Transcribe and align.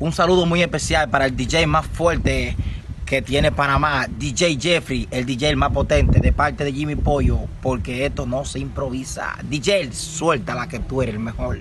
Un 0.00 0.12
saludo 0.12 0.46
muy 0.46 0.62
especial 0.62 1.10
para 1.10 1.26
el 1.26 1.36
DJ 1.36 1.66
más 1.66 1.86
fuerte 1.86 2.56
que 3.04 3.20
tiene 3.20 3.52
Panamá, 3.52 4.06
DJ 4.08 4.58
Jeffrey, 4.58 5.06
el 5.10 5.26
DJ 5.26 5.54
más 5.56 5.72
potente, 5.72 6.20
de 6.20 6.32
parte 6.32 6.64
de 6.64 6.72
Jimmy 6.72 6.96
Pollo, 6.96 7.40
porque 7.60 8.06
esto 8.06 8.24
no 8.24 8.46
se 8.46 8.60
improvisa. 8.60 9.36
DJ, 9.42 9.92
suelta 9.92 10.54
la 10.54 10.68
que 10.68 10.78
tú 10.78 11.02
eres 11.02 11.16
el 11.16 11.20
mejor. 11.20 11.58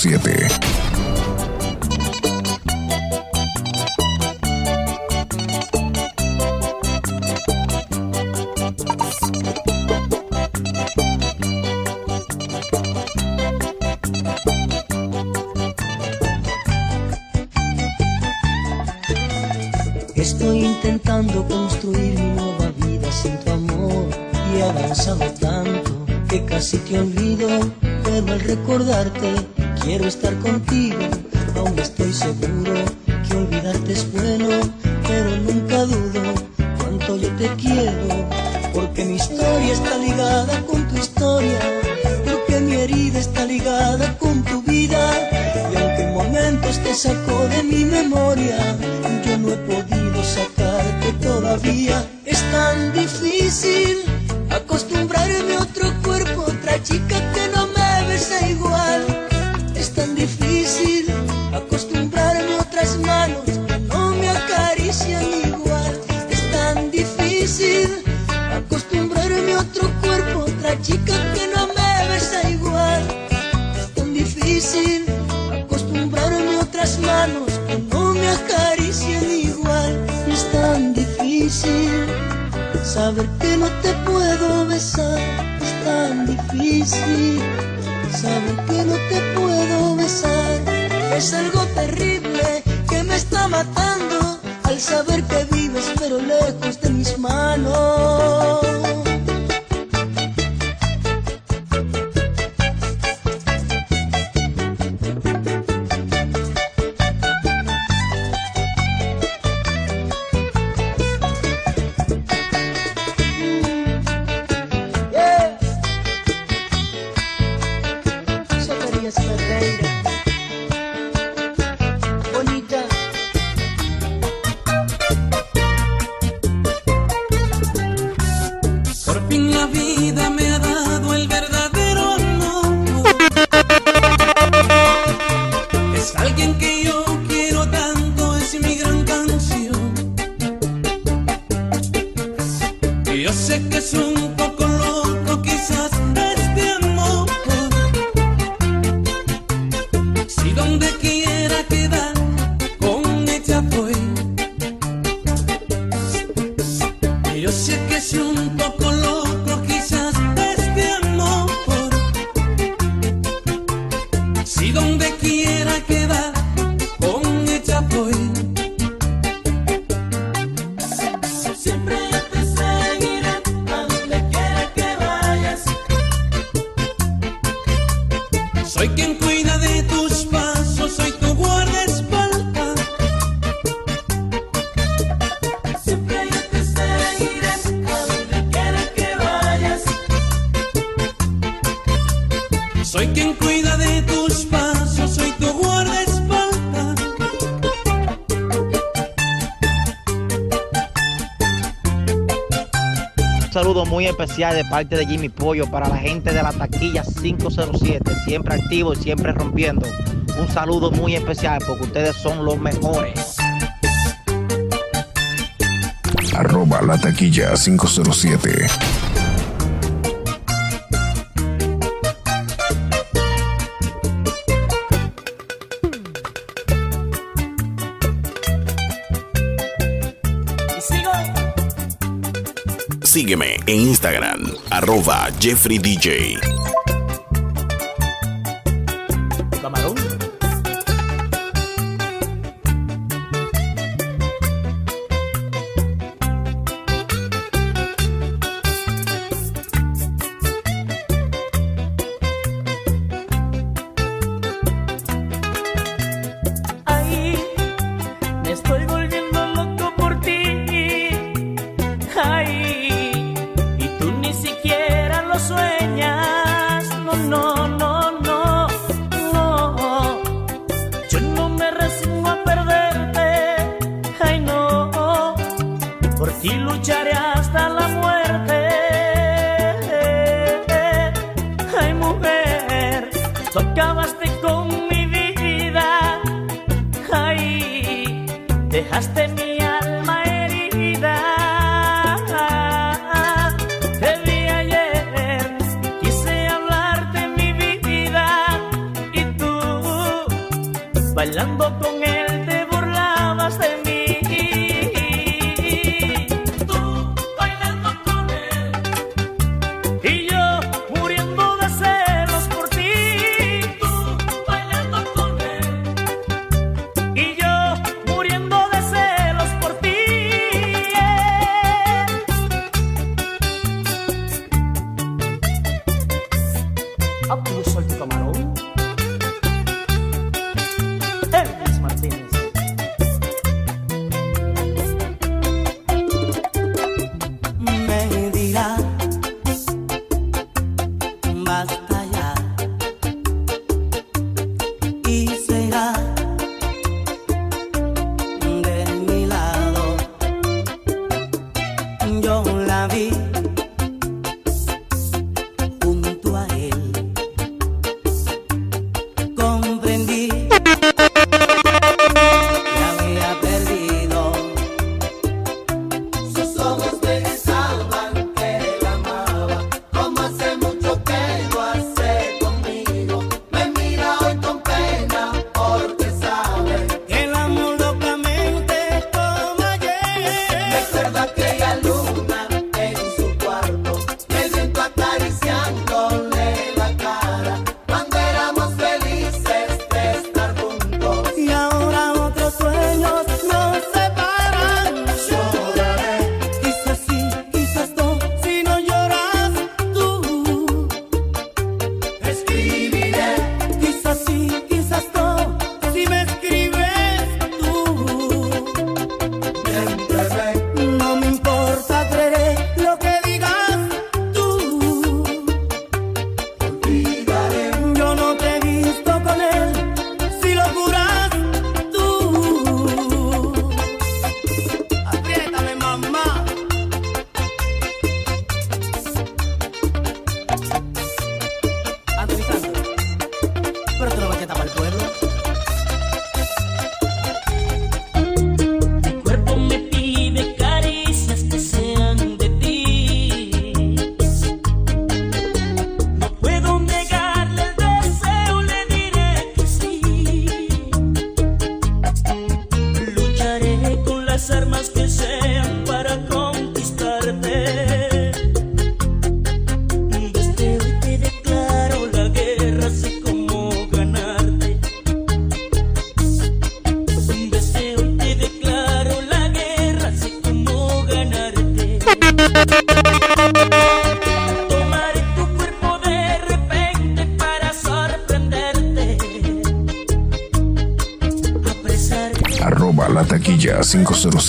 7 0.00 0.39
sacó 47.02 47.48
de 47.48 47.62
mi 47.62 47.82
memoria, 47.86 48.76
yo 49.24 49.38
no 49.38 49.48
he 49.48 49.56
podido 49.56 50.22
sacarte 50.22 51.12
todavía. 51.22 52.09
see. 86.90 87.29
muy 203.90 204.06
especial 204.06 204.54
de 204.54 204.64
parte 204.64 204.96
de 204.96 205.04
Jimmy 205.04 205.28
Pollo 205.28 205.68
para 205.68 205.88
la 205.88 205.96
gente 205.96 206.32
de 206.32 206.40
la 206.40 206.52
taquilla 206.52 207.02
507, 207.02 208.12
siempre 208.24 208.54
activo 208.54 208.92
y 208.92 208.96
siempre 208.96 209.32
rompiendo. 209.32 209.84
Un 210.38 210.48
saludo 210.48 210.92
muy 210.92 211.16
especial 211.16 211.60
porque 211.66 211.82
ustedes 211.82 212.14
son 212.16 212.44
los 212.44 212.56
mejores. 212.56 213.36
Arroba 216.32 216.80
la 216.82 216.96
taquilla 216.98 217.54
507. 217.54 218.99
Sígueme 233.10 233.56
en 233.66 233.80
Instagram, 233.88 234.54
arroba 234.70 235.30
JeffreyDJ. 235.40 236.59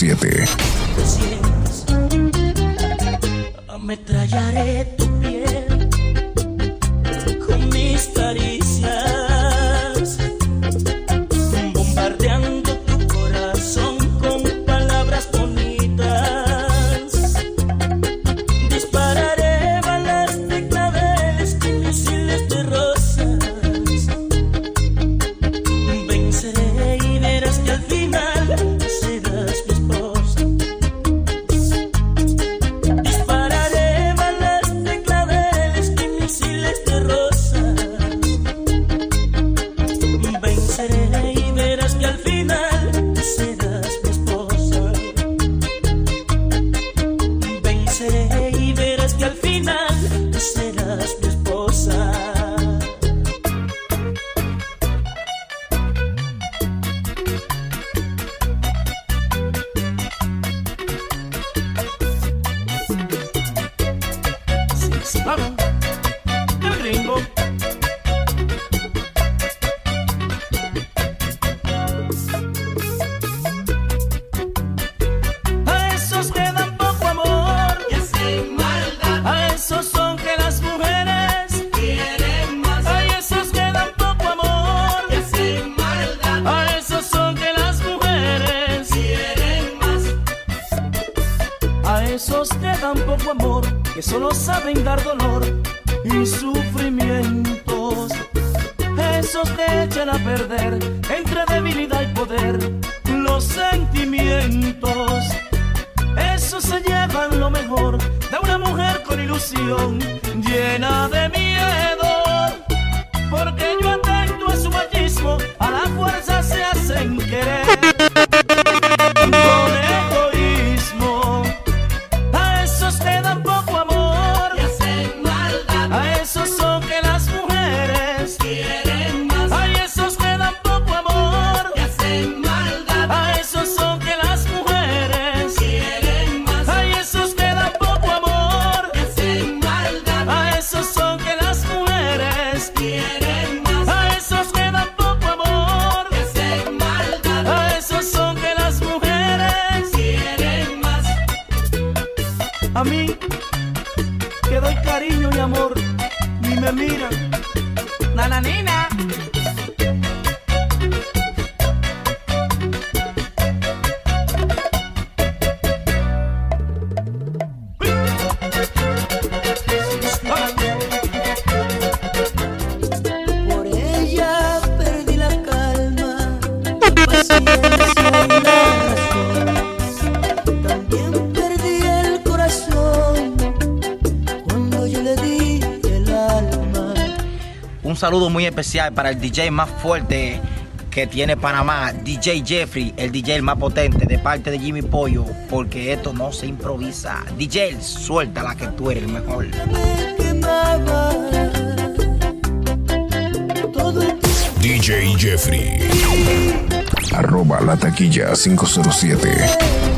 7 0.01 0.30
saludo 188.11 188.29
muy 188.29 188.45
especial 188.45 188.91
para 188.91 189.09
el 189.11 189.21
DJ 189.21 189.51
más 189.51 189.69
fuerte 189.69 190.41
que 190.89 191.07
tiene 191.07 191.37
Panamá, 191.37 191.93
DJ 191.93 192.43
Jeffrey, 192.45 192.93
el 192.97 193.09
DJ 193.09 193.41
más 193.41 193.55
potente 193.55 194.05
de 194.05 194.19
parte 194.19 194.51
de 194.51 194.59
Jimmy 194.59 194.81
Pollo, 194.81 195.23
porque 195.49 195.93
esto 195.93 196.11
no 196.11 196.33
se 196.33 196.45
improvisa. 196.45 197.23
DJ, 197.37 197.81
suelta 197.81 198.43
la 198.43 198.53
que 198.53 198.67
tú 198.67 198.91
eres 198.91 199.03
el 199.03 199.13
mejor. 199.13 199.47
DJ 204.59 205.15
Jeffrey. 205.17 205.79
Arroba 207.15 207.61
la 207.61 207.77
taquilla 207.77 208.33
507. 208.33 209.90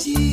ti. 0.00 0.29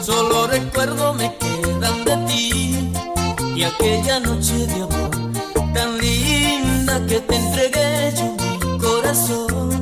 Solo 0.00 0.46
recuerdo 0.46 1.14
me 1.14 1.34
quedan 1.36 2.04
de 2.04 2.16
ti 2.26 2.92
y 3.56 3.64
aquella 3.64 4.20
noche 4.20 4.66
de 4.66 4.82
amor 4.82 5.10
tan 5.74 5.98
linda 5.98 7.04
que 7.06 7.20
te 7.20 7.36
entregué 7.36 8.12
yo 8.16 8.36
mi 8.38 8.78
corazón. 8.78 9.81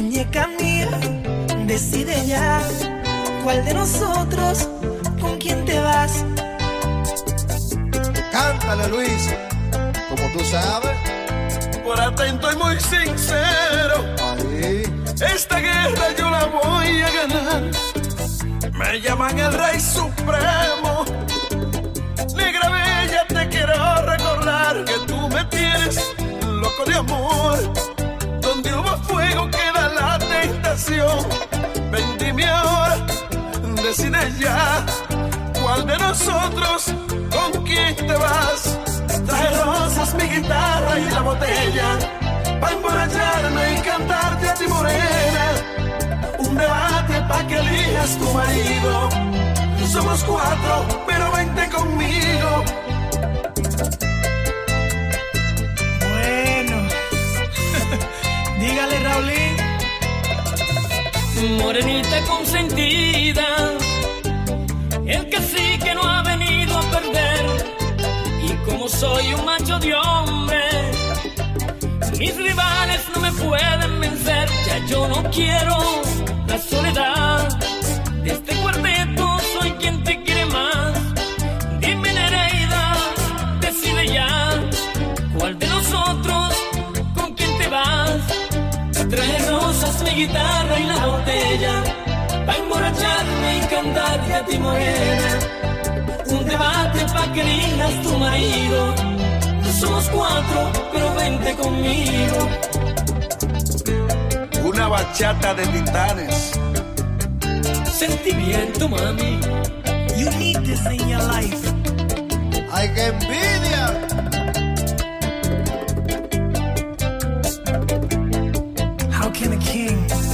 Muñeca 0.00 0.46
mía, 0.60 0.88
decide 1.66 2.24
ya. 2.24 2.62
¿Cuál 3.42 3.64
de 3.64 3.74
nosotros? 3.74 4.68
¿Con 5.20 5.38
quién 5.38 5.64
te 5.64 5.76
vas? 5.80 6.24
Cántale, 8.30 8.86
Luis. 8.90 9.28
Como 10.08 10.32
tú 10.32 10.44
sabes. 10.44 10.96
Por 11.82 12.00
atento 12.00 12.52
y 12.52 12.56
muy 12.58 12.78
sincero, 12.78 14.04
Ahí. 14.22 14.84
esta 15.34 15.58
guerra 15.58 16.14
yo 16.16 16.30
la 16.30 16.44
voy 16.44 17.02
a 17.02 17.10
ganar. 17.10 17.62
Me 18.74 19.00
llaman 19.00 19.36
el 19.36 19.52
Rey 19.52 19.80
Supremo. 19.80 21.04
Negra 22.36 22.68
Bella, 22.68 23.26
te 23.26 23.48
quiero 23.48 24.02
recordar 24.02 24.84
que 24.84 24.94
tú 25.08 25.28
me 25.28 25.44
tienes 25.46 26.14
loco 26.46 26.84
de 26.86 26.94
amor. 26.94 27.97
Tentación. 30.78 31.90
Ven, 31.90 32.18
dime 32.18 32.44
ahora, 32.46 32.96
decide 33.82 34.32
ya. 34.38 34.86
¿Cuál 35.60 35.86
de 35.86 35.98
nosotros 35.98 36.94
con 37.30 37.64
quién 37.64 37.96
te 37.96 38.12
vas? 38.12 38.78
Trae 39.26 39.64
rosas, 39.64 40.14
mi 40.14 40.24
guitarra 40.24 40.98
y 40.98 41.10
la 41.10 41.20
botella. 41.22 41.98
Pa' 42.60 42.72
emborracharme 42.72 43.74
y 43.74 43.80
cantarte 43.82 44.48
a 44.48 44.54
ti 44.54 44.66
morena. 44.68 45.46
Un 46.38 46.56
debate 46.56 47.14
pa' 47.28 47.46
que 47.46 47.56
elijas 47.56 48.18
tu 48.18 48.32
marido. 48.32 49.08
Somos 49.92 50.22
cuatro, 50.24 50.86
pero 51.06 51.32
vente 51.32 51.68
conmigo. 51.70 52.64
Bueno, 56.00 56.76
dígale, 58.60 58.98
Raulín. 59.00 59.47
Morenita 61.40 62.20
consentida, 62.22 63.46
el 65.06 65.28
cacique 65.30 65.94
no 65.94 66.02
ha 66.02 66.22
venido 66.22 66.76
a 66.76 66.82
perder. 66.90 67.46
Y 68.42 68.52
como 68.68 68.88
soy 68.88 69.34
un 69.34 69.44
macho 69.44 69.78
de 69.78 69.94
hombre, 69.94 70.60
mis 72.18 72.36
rivales 72.36 73.00
no 73.14 73.20
me 73.20 73.30
pueden 73.32 74.00
vencer. 74.00 74.48
Ya 74.66 74.84
yo 74.86 75.06
no 75.06 75.22
quiero 75.30 75.76
la 76.48 76.58
soledad 76.58 77.48
de 78.24 78.30
este 78.32 78.56
cuarteto, 78.56 78.87
guitarra 90.18 90.80
y 90.80 90.84
la 90.84 91.06
botella 91.06 91.74
Pa' 92.46 92.56
emborracharme 92.56 93.48
y 93.58 93.60
cantarte 93.74 94.34
a 94.34 94.44
ti 94.44 94.58
morena 94.58 95.30
Un 96.30 96.44
debate 96.44 97.00
pa' 97.14 97.32
que 97.32 97.40
elijas 97.40 98.02
tu 98.02 98.12
marido 98.18 98.94
Somos 99.80 100.08
cuatro, 100.08 100.60
pero 100.92 101.14
vente 101.14 101.54
conmigo 101.54 102.38
Una 104.64 104.88
bachata 104.88 105.54
de 105.54 105.66
titanes. 105.66 106.52
Sentimiento, 107.98 108.88
mami 108.88 109.38
You 110.16 110.30
need 110.38 110.58
this 110.64 110.84
in 110.86 111.08
your 111.08 111.22
life. 111.34 111.64
¡Ay, 112.72 112.90
qué 112.94 113.06
envidia! 113.06 113.77
things. 119.88 120.27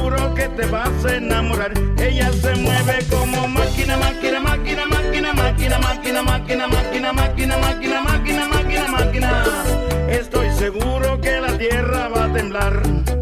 seguro 0.00 0.34
que 0.34 0.48
te 0.48 0.66
vas 0.66 1.04
a 1.04 1.16
enamorar. 1.16 1.72
Ella 1.98 2.32
se 2.32 2.54
mueve 2.54 2.98
como 3.10 3.48
máquina, 3.48 3.96
máquina, 3.98 4.40
máquina, 4.40 4.86
máquina, 4.86 5.32
máquina, 5.34 5.78
máquina, 5.78 6.22
máquina, 6.22 6.66
máquina, 6.68 7.12
máquina, 7.12 7.58
máquina, 7.58 8.02
máquina, 8.02 8.48
máquina, 8.48 8.88
máquina. 8.88 9.44
Estoy 10.08 10.50
seguro 10.52 11.20
que 11.20 11.40
la 11.40 11.58
tierra 11.58 12.08
va 12.08 12.24
a 12.24 12.32
temblar. 12.32 13.19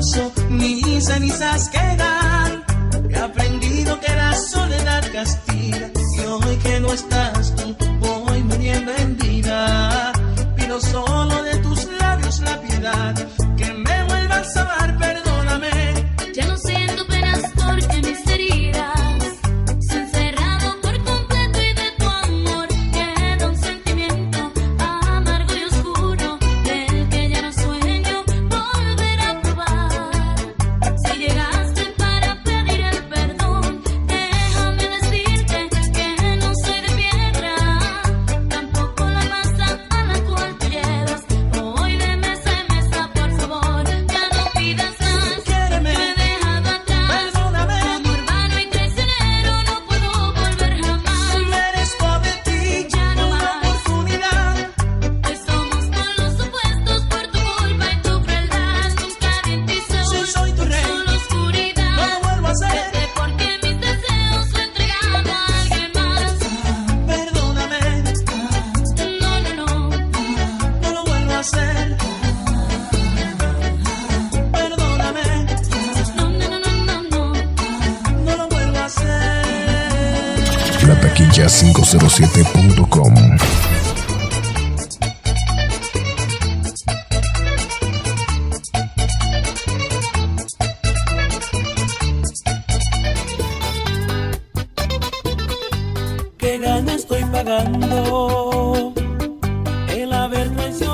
descanso, 0.00 0.32
mis 0.48 1.04
cenizas 1.04 1.68
quedan. 1.68 2.64
He 3.10 3.16
aprendido 3.16 3.98
que 4.00 4.14
la 4.14 4.34
soledad 4.34 5.04
castiga 5.12 5.90
y 6.16 6.20
hoy 6.20 6.56
que 6.56 6.80
no 6.80 6.92
estás 6.92 7.54
tú, 7.56 7.76
voy 8.00 8.42
muriendo 8.42 8.92
en 8.96 9.16
no 96.82 96.92
estoy 96.92 97.24
pagando 97.24 98.92
el 99.88 100.12
haber 100.12 100.50
traicionado. 100.54 100.89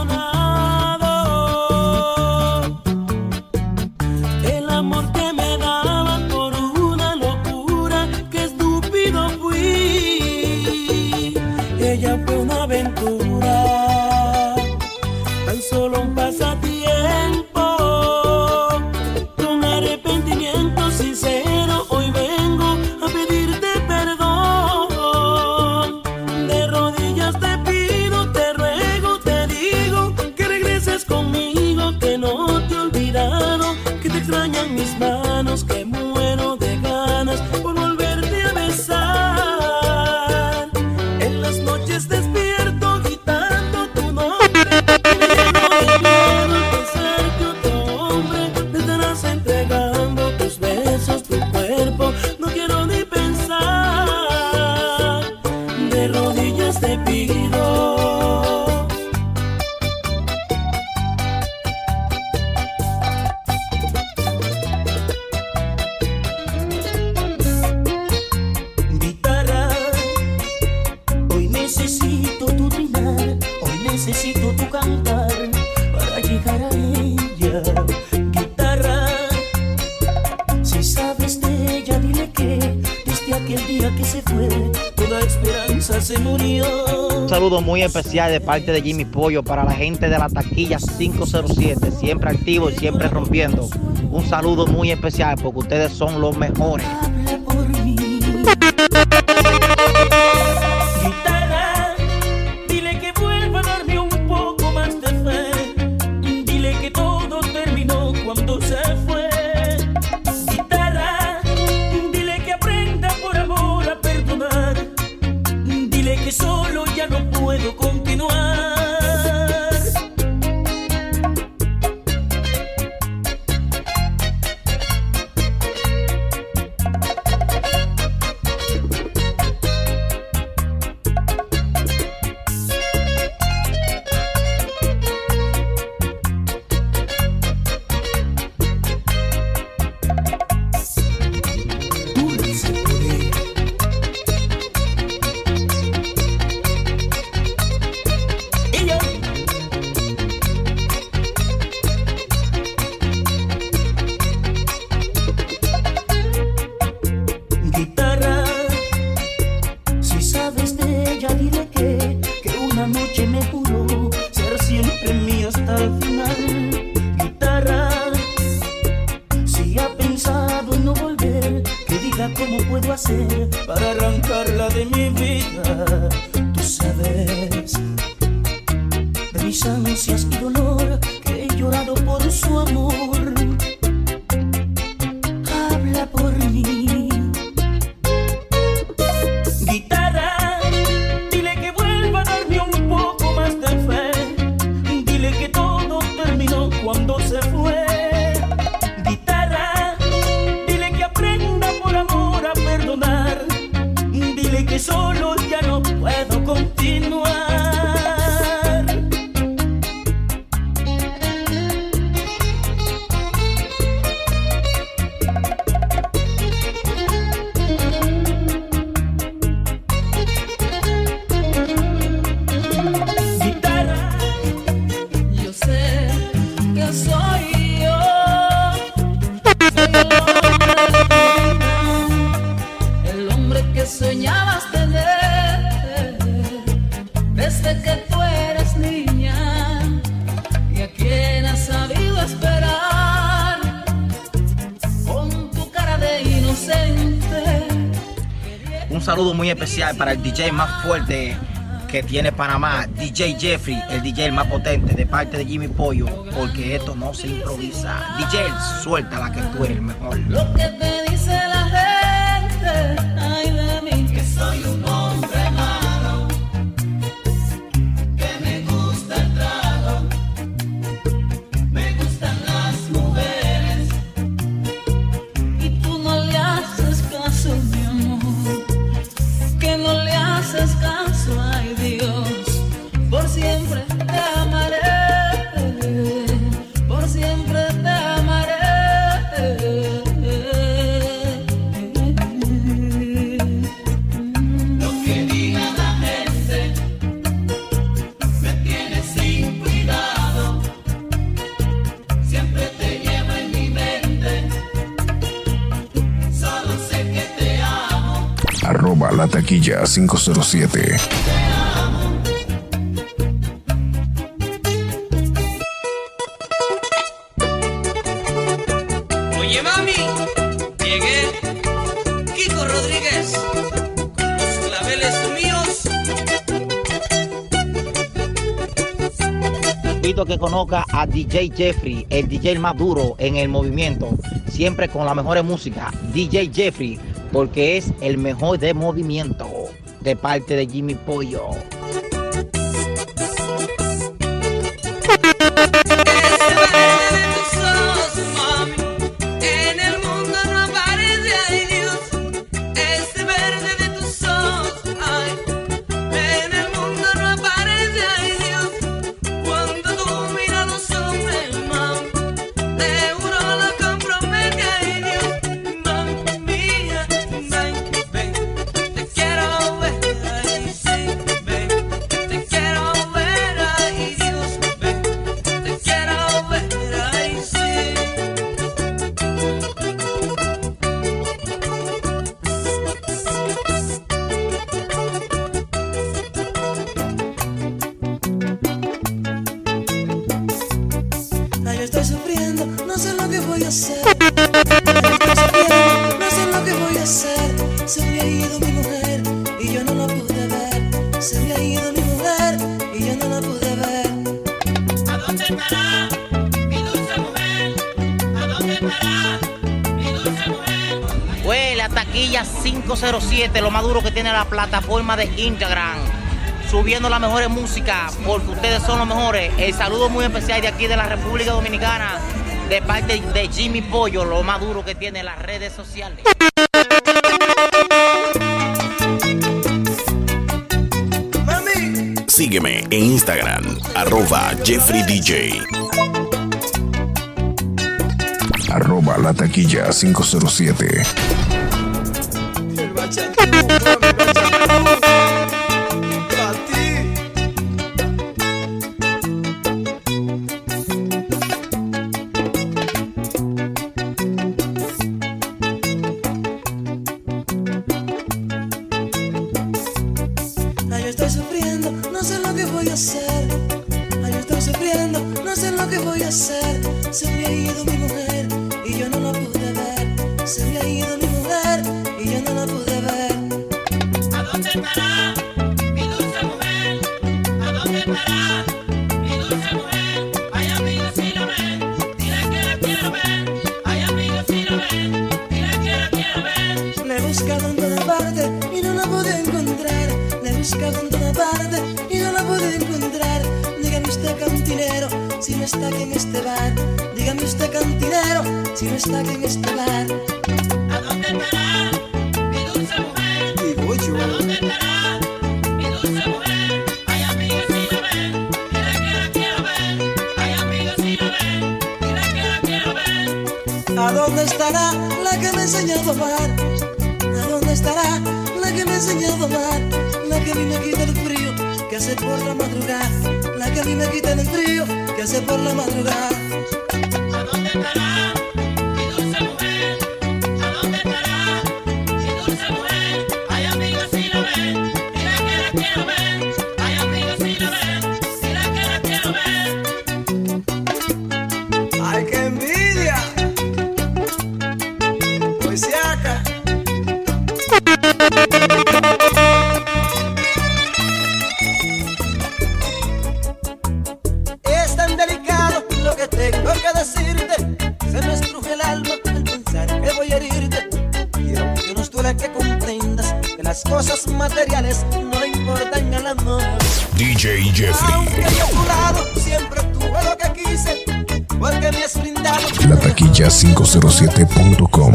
Un 86.47 87.29
saludo 87.29 87.61
muy 87.61 87.83
especial 87.83 88.31
de 88.31 88.41
parte 88.41 88.71
de 88.71 88.81
Jimmy 88.81 89.05
Pollo 89.05 89.43
para 89.43 89.65
la 89.65 89.73
gente 89.73 90.09
de 90.09 90.17
la 90.17 90.29
taquilla 90.29 90.79
507, 90.79 91.91
siempre 91.91 92.31
activo 92.31 92.71
y 92.71 92.75
siempre 92.77 93.09
rompiendo. 93.09 93.69
Un 94.11 94.25
saludo 94.25 94.67
muy 94.67 94.93
especial 94.93 95.37
porque 95.43 95.59
ustedes 95.59 95.93
son 95.93 96.21
los 96.21 96.37
mejores. 96.39 96.87
y 180.31 180.37
dolor 180.37 181.01
que 181.23 181.45
he 181.45 181.57
llorado 181.57 181.95
por 181.95 182.31
su 182.31 182.59
amor. 182.59 183.16
para 249.99 250.13
el 250.13 250.23
DJ 250.23 250.53
más 250.53 250.83
fuerte 250.85 251.37
que 251.89 252.03
tiene 252.03 252.31
Panamá, 252.31 252.87
DJ 252.87 253.37
Jeffrey, 253.39 253.83
el 253.91 254.01
DJ 254.01 254.31
más 254.31 254.47
potente 254.47 254.95
de 254.95 255.07
parte 255.07 255.39
de 255.39 255.45
Jimmy 255.45 255.67
Pollo, 255.67 256.07
porque 256.37 256.77
esto 256.77 256.95
no 256.95 257.13
se 257.13 257.27
improvisa. 257.27 258.17
DJ, 258.17 258.47
suelta 258.83 259.19
la 259.19 259.33
que 259.33 259.41
tú 259.41 259.65
eres 259.65 259.77
el 259.77 259.83
mejor. 259.83 261.06
Oye, 319.39 319.63
mami, 319.63 319.93
llegué. 320.83 321.31
Kiko 322.35 322.65
Rodríguez, 322.65 323.35
los 324.17 324.59
claveles 324.67 325.15
míos. 325.41 325.89
Invito 329.95 330.23
a 330.23 330.27
que 330.27 330.39
conozca 330.39 330.85
a 330.93 331.07
DJ 331.07 331.53
Jeffrey, 331.57 332.05
el 332.11 332.27
DJ 332.27 332.59
más 332.59 332.77
duro 332.77 333.15
en 333.19 333.37
el 333.37 333.49
movimiento, 333.49 334.09
siempre 334.51 334.89
con 334.89 335.07
la 335.07 335.15
mejor 335.15 335.41
música. 335.45 335.93
DJ 336.13 336.51
Jeffrey, 336.53 336.99
porque 337.31 337.77
es 337.77 337.93
el 338.01 338.19
mejor 338.19 338.59
de 338.59 338.75
movimiento 338.75 339.46
de 340.07 340.15
parte 340.15 340.55
de 340.55 340.69
Jimmy 340.69 340.95
Pollo. 340.95 341.51
la 414.37 414.45
plataforma 414.45 415.17
de 415.17 415.25
Instagram, 415.39 415.97
subiendo 416.71 417.09
la 417.09 417.19
mejores 417.19 417.49
música, 417.49 418.11
porque 418.27 418.51
ustedes 418.51 418.83
son 418.83 418.99
los 418.99 419.09
mejores. 419.09 419.51
El 419.57 419.73
saludo 419.73 420.11
muy 420.11 420.27
especial 420.27 420.61
de 420.61 420.69
aquí 420.69 420.87
de 420.87 420.95
la 420.95 421.07
República 421.07 421.53
Dominicana, 421.53 422.19
de 422.69 422.83
parte 422.83 423.19
de 423.19 423.49
Jimmy 423.49 423.81
Pollo, 423.81 424.27
lo 424.27 424.43
más 424.43 424.61
duro 424.61 424.85
que 424.85 424.95
tiene 424.95 425.23
las 425.23 425.39
redes 425.39 425.73
sociales. 425.73 426.23
Sígueme 432.27 432.81
en 432.91 433.05
Instagram, 433.05 433.79
arroba 433.95 434.53
Jeffrey 434.63 435.03
DJ. 435.05 435.63
Arroba 438.71 439.17
la 439.17 439.33
taquilla 439.33 439.89
507. 439.89 441.46
no 462.13 462.23
sé 462.23 462.39
lo 462.39 462.55
que 462.55 462.65
voy 462.67 462.89
a 462.89 462.95
hacer. 462.95 463.49
Ay, 464.25 464.33
yo 464.33 464.39
estoy 464.39 464.61
sufriendo, 464.61 465.21
no 465.45 465.57
sé 465.57 465.73
lo 465.73 465.89
que 465.89 465.99
voy 465.99 466.23
a 466.23 466.29
hacer. 466.29 466.81
Sería 467.11 467.66
en 499.05 499.45
este 499.45 499.75
bar. 499.75 500.07
¿A 500.91 501.01
dónde 501.03 501.29
estará 501.29 501.91
mi 502.51 502.65
dulce 502.65 502.99
mujer? 502.99 503.55
Digo 503.63 503.95
yo. 503.95 504.17
¿A 504.17 504.27
dónde 504.27 504.55
estará 504.55 505.21
mi 505.77 505.85
dulce 505.85 506.29
mujer? 506.29 506.85
Ay, 507.07 507.23
amiga, 507.25 507.63
si 507.69 507.87
la 507.93 508.01
ven, 508.01 508.49
que 508.71 508.79
la 508.81 509.31
quiero 509.35 509.63
ver. 509.65 510.15
Ay, 510.39 510.53
amiga, 510.55 510.95
si 510.97 511.17
la 511.19 511.29
ven, 511.29 511.79
que 512.01 512.41
la 512.43 512.61
quiero 512.63 512.95
ver. 512.95 513.99
¿A 513.99 514.13
dónde 514.13 514.43
estará 514.45 514.93
la 515.23 515.41
que 515.41 515.53
me 515.53 515.63
enseñó 515.63 515.97
a 515.97 516.11
amar? 516.11 516.51
¿A 517.21 517.49
dónde 517.49 517.73
estará 517.75 518.21
la 518.63 518.73
que 518.73 518.85
me 518.87 518.95
enseñó 518.95 519.29
a 519.29 519.45
amar? 519.45 519.81
La 520.27 520.41
que 520.41 520.55
vino 520.55 520.75
a 520.75 520.81
quitar 520.81 521.07
el 521.07 521.17
frío 521.17 521.55
que 521.91 521.97
hace 521.97 522.17
por 522.17 522.39
la 522.43 522.55
madrugada. 522.55 523.11
La 523.59 523.71
que 523.71 523.81
a 523.81 523.85
mí 523.85 523.95
me 523.95 524.09
quita 524.09 524.33
el 524.33 524.47
frío 524.47 524.87
que 525.15 525.23
hace 525.23 525.43
por 525.43 525.61
la 525.61 525.75
madrugada. 525.75 526.46
materiales 564.49 565.05
no 565.13 565.45
importan 565.45 566.15
a 566.15 566.21
las 566.21 566.37
normas. 566.37 567.07
DJ 567.17 567.73
Jeffrey. 567.75 568.15
Aunque 568.15 568.43
yo 568.57 568.67
a 568.91 569.41
siempre 569.41 569.83
tuve 569.93 570.25
lo 570.25 570.37
que 570.37 570.63
quise, 570.63 571.05
porque 571.59 571.91
me 571.91 572.05
has 572.05 572.21
brindado. 572.21 572.61
La 572.89 572.97
taquilla 572.97 573.49
507.com. 573.49 575.13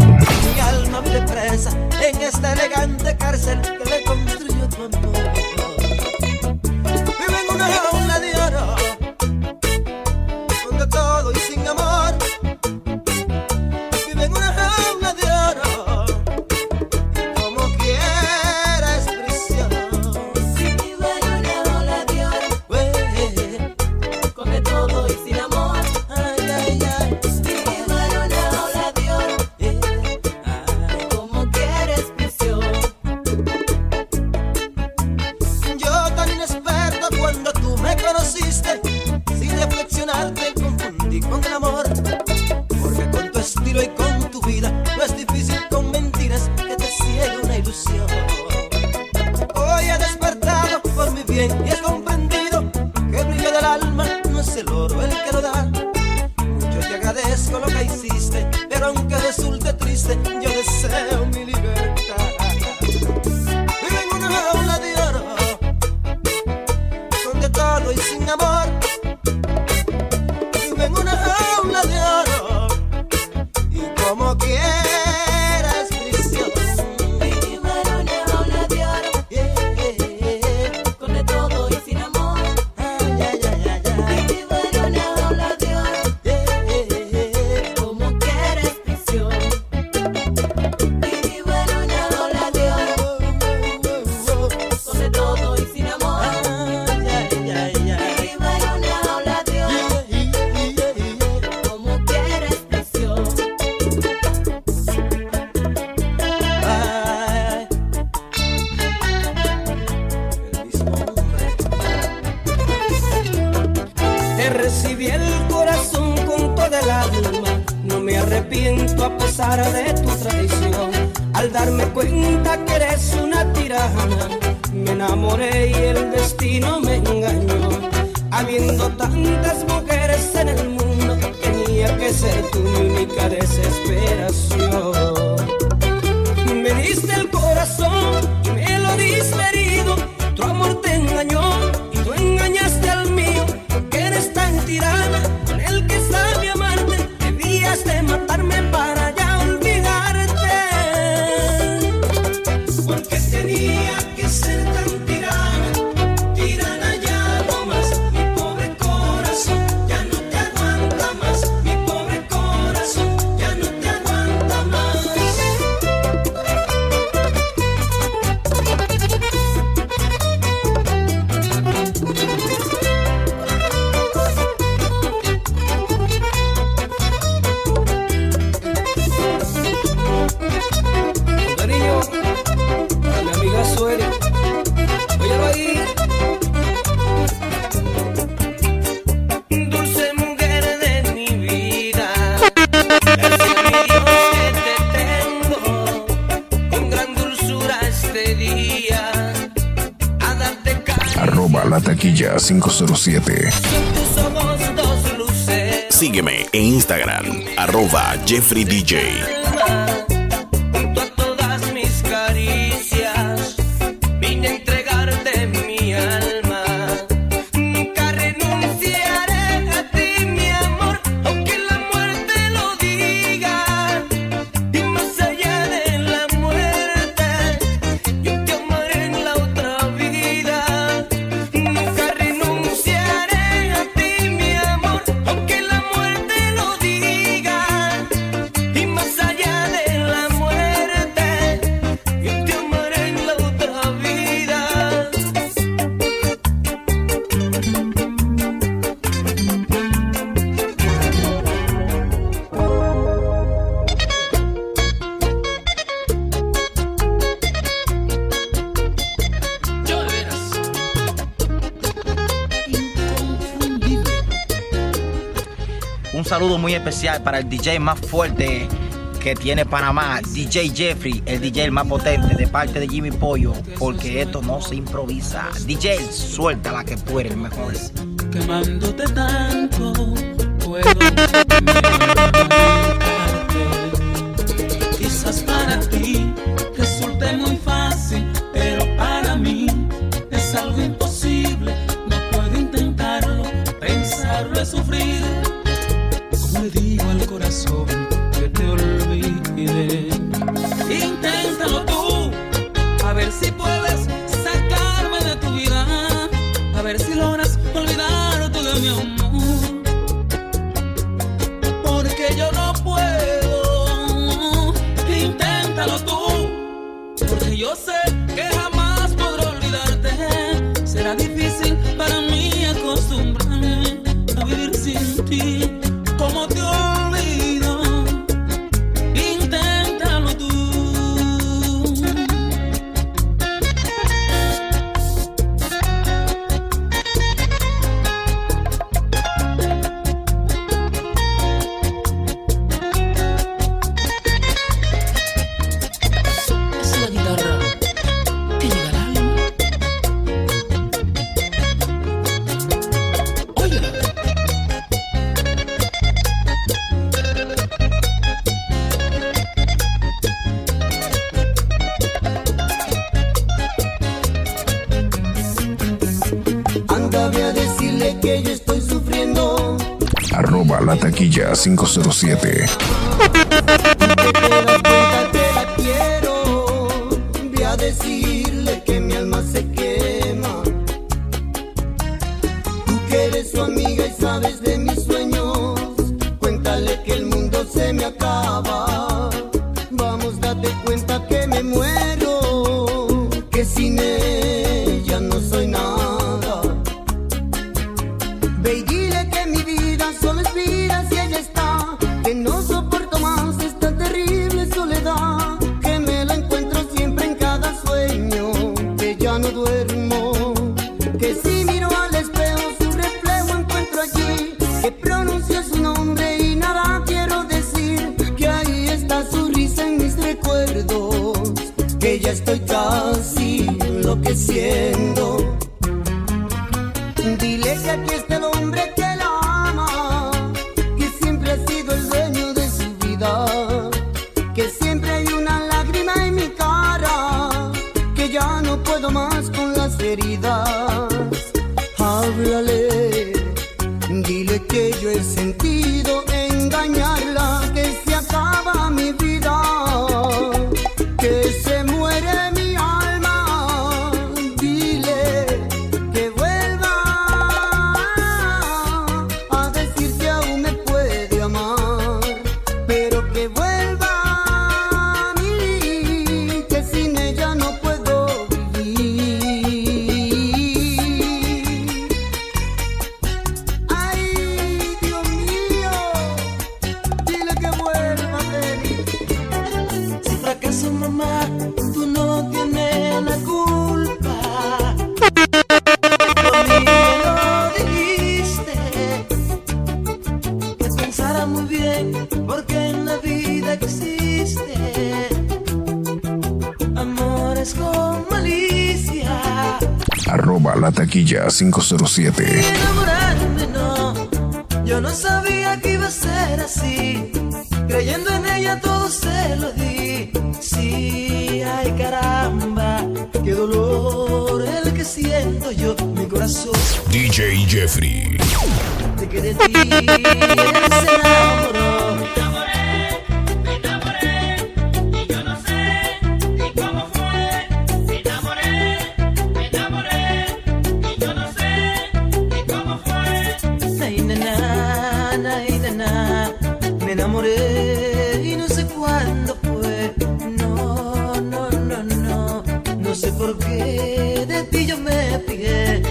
como 74.11 74.37
quieres. 74.37 74.70
Jeffrey 208.31 208.63
DJ. 208.63 210.00
un 266.21 266.25
saludo 266.25 266.59
muy 266.59 266.75
especial 266.75 267.23
para 267.23 267.39
el 267.39 267.49
DJ 267.49 267.79
más 267.79 267.99
fuerte 267.99 268.67
que 269.23 269.33
tiene 269.33 269.65
Panamá, 269.65 270.19
DJ 270.31 270.69
Jeffrey, 270.69 271.23
el 271.25 271.41
DJ 271.41 271.71
más 271.71 271.87
potente 271.87 272.35
de 272.35 272.45
parte 272.45 272.79
de 272.79 272.87
Jimmy 272.87 273.09
Pollo, 273.09 273.53
porque 273.79 274.21
esto 274.21 274.39
no 274.43 274.61
se 274.61 274.75
improvisa. 274.75 275.49
DJ, 275.65 276.11
suelta 276.11 276.71
la 276.71 276.83
que 276.83 276.95
tú 276.95 277.19
mejor. 277.35 277.73
Quemándote 278.31 279.05
la 370.83 370.95
taquilla 370.95 371.55
507. 371.55 372.65
507 501.69 502.90
no 543.11 543.15
sé 543.15 543.29
por 543.33 543.57
qué 543.57 544.45
de 544.47 544.63
ti 544.71 544.85
yo 544.85 544.97
me 544.97 545.37
fijé. 545.45 546.01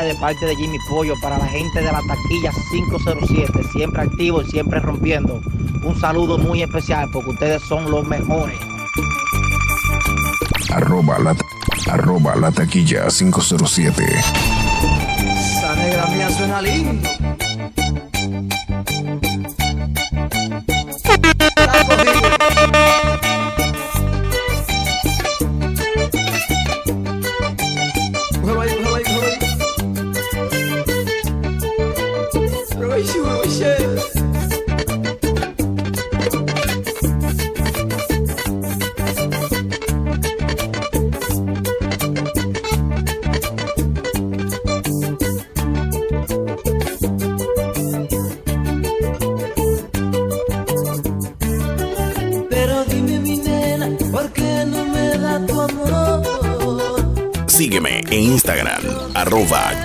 de 0.00 0.14
parte 0.14 0.46
de 0.46 0.56
Jimmy 0.56 0.78
Pollo 0.88 1.14
para 1.20 1.36
la 1.36 1.46
gente 1.46 1.80
de 1.80 1.92
la 1.92 2.00
taquilla 2.08 2.50
507, 2.70 3.62
siempre 3.72 4.02
activo 4.02 4.40
y 4.40 4.50
siempre 4.50 4.80
rompiendo. 4.80 5.38
Un 5.84 6.00
saludo 6.00 6.38
muy 6.38 6.62
especial 6.62 7.10
porque 7.12 7.30
ustedes 7.30 7.60
son 7.68 7.90
los 7.90 8.06
mejores. 8.08 8.58
Arroba 10.70 11.18
la, 11.18 11.36
arroba 11.90 12.34
la 12.36 12.50
taquilla 12.50 13.08
507. 13.08 14.02
Esa 15.28 15.76
negra 15.76 16.06
mía 16.06 16.30
suena 16.30 16.62
lindo. 16.62 17.08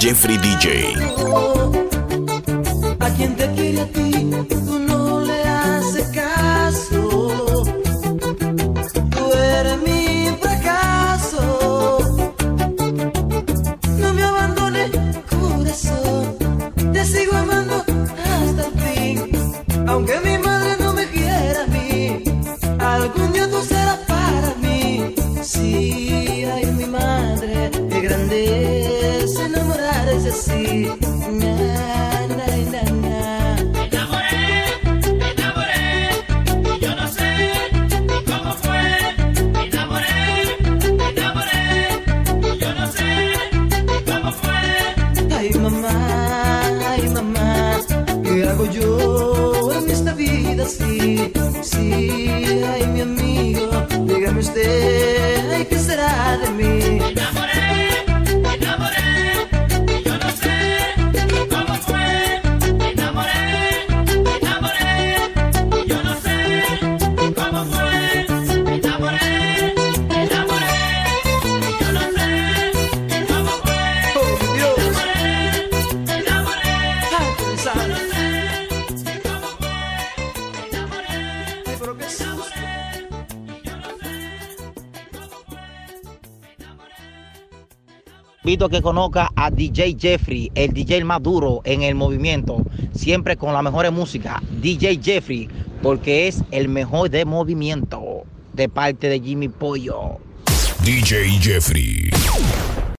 Jeffrey 0.08 0.38
DJ. 0.38 1.76
que 88.66 88.82
conozca 88.82 89.30
a 89.36 89.51
DJ 89.51 89.95
Jeffrey, 89.99 90.51
el 90.55 90.74
DJ 90.74 91.03
más 91.03 91.22
duro 91.22 91.62
en 91.64 91.84
el 91.84 91.93
movimiento, 91.93 92.66
siempre 92.91 93.38
con 93.38 93.53
la 93.53 93.62
mejor 93.62 93.89
música. 93.91 94.41
DJ 94.60 94.99
Jeffrey, 95.01 95.47
porque 95.84 96.28
es 96.28 96.43
el 96.49 96.68
mejor 96.68 97.12
de 97.12 97.24
movimiento 97.24 98.24
de 98.53 98.68
parte 98.68 99.10
de 99.10 99.20
Jimmy 99.20 99.47
Pollo. 99.47 100.18
DJ 100.84 101.39
Jeffrey. 101.39 102.07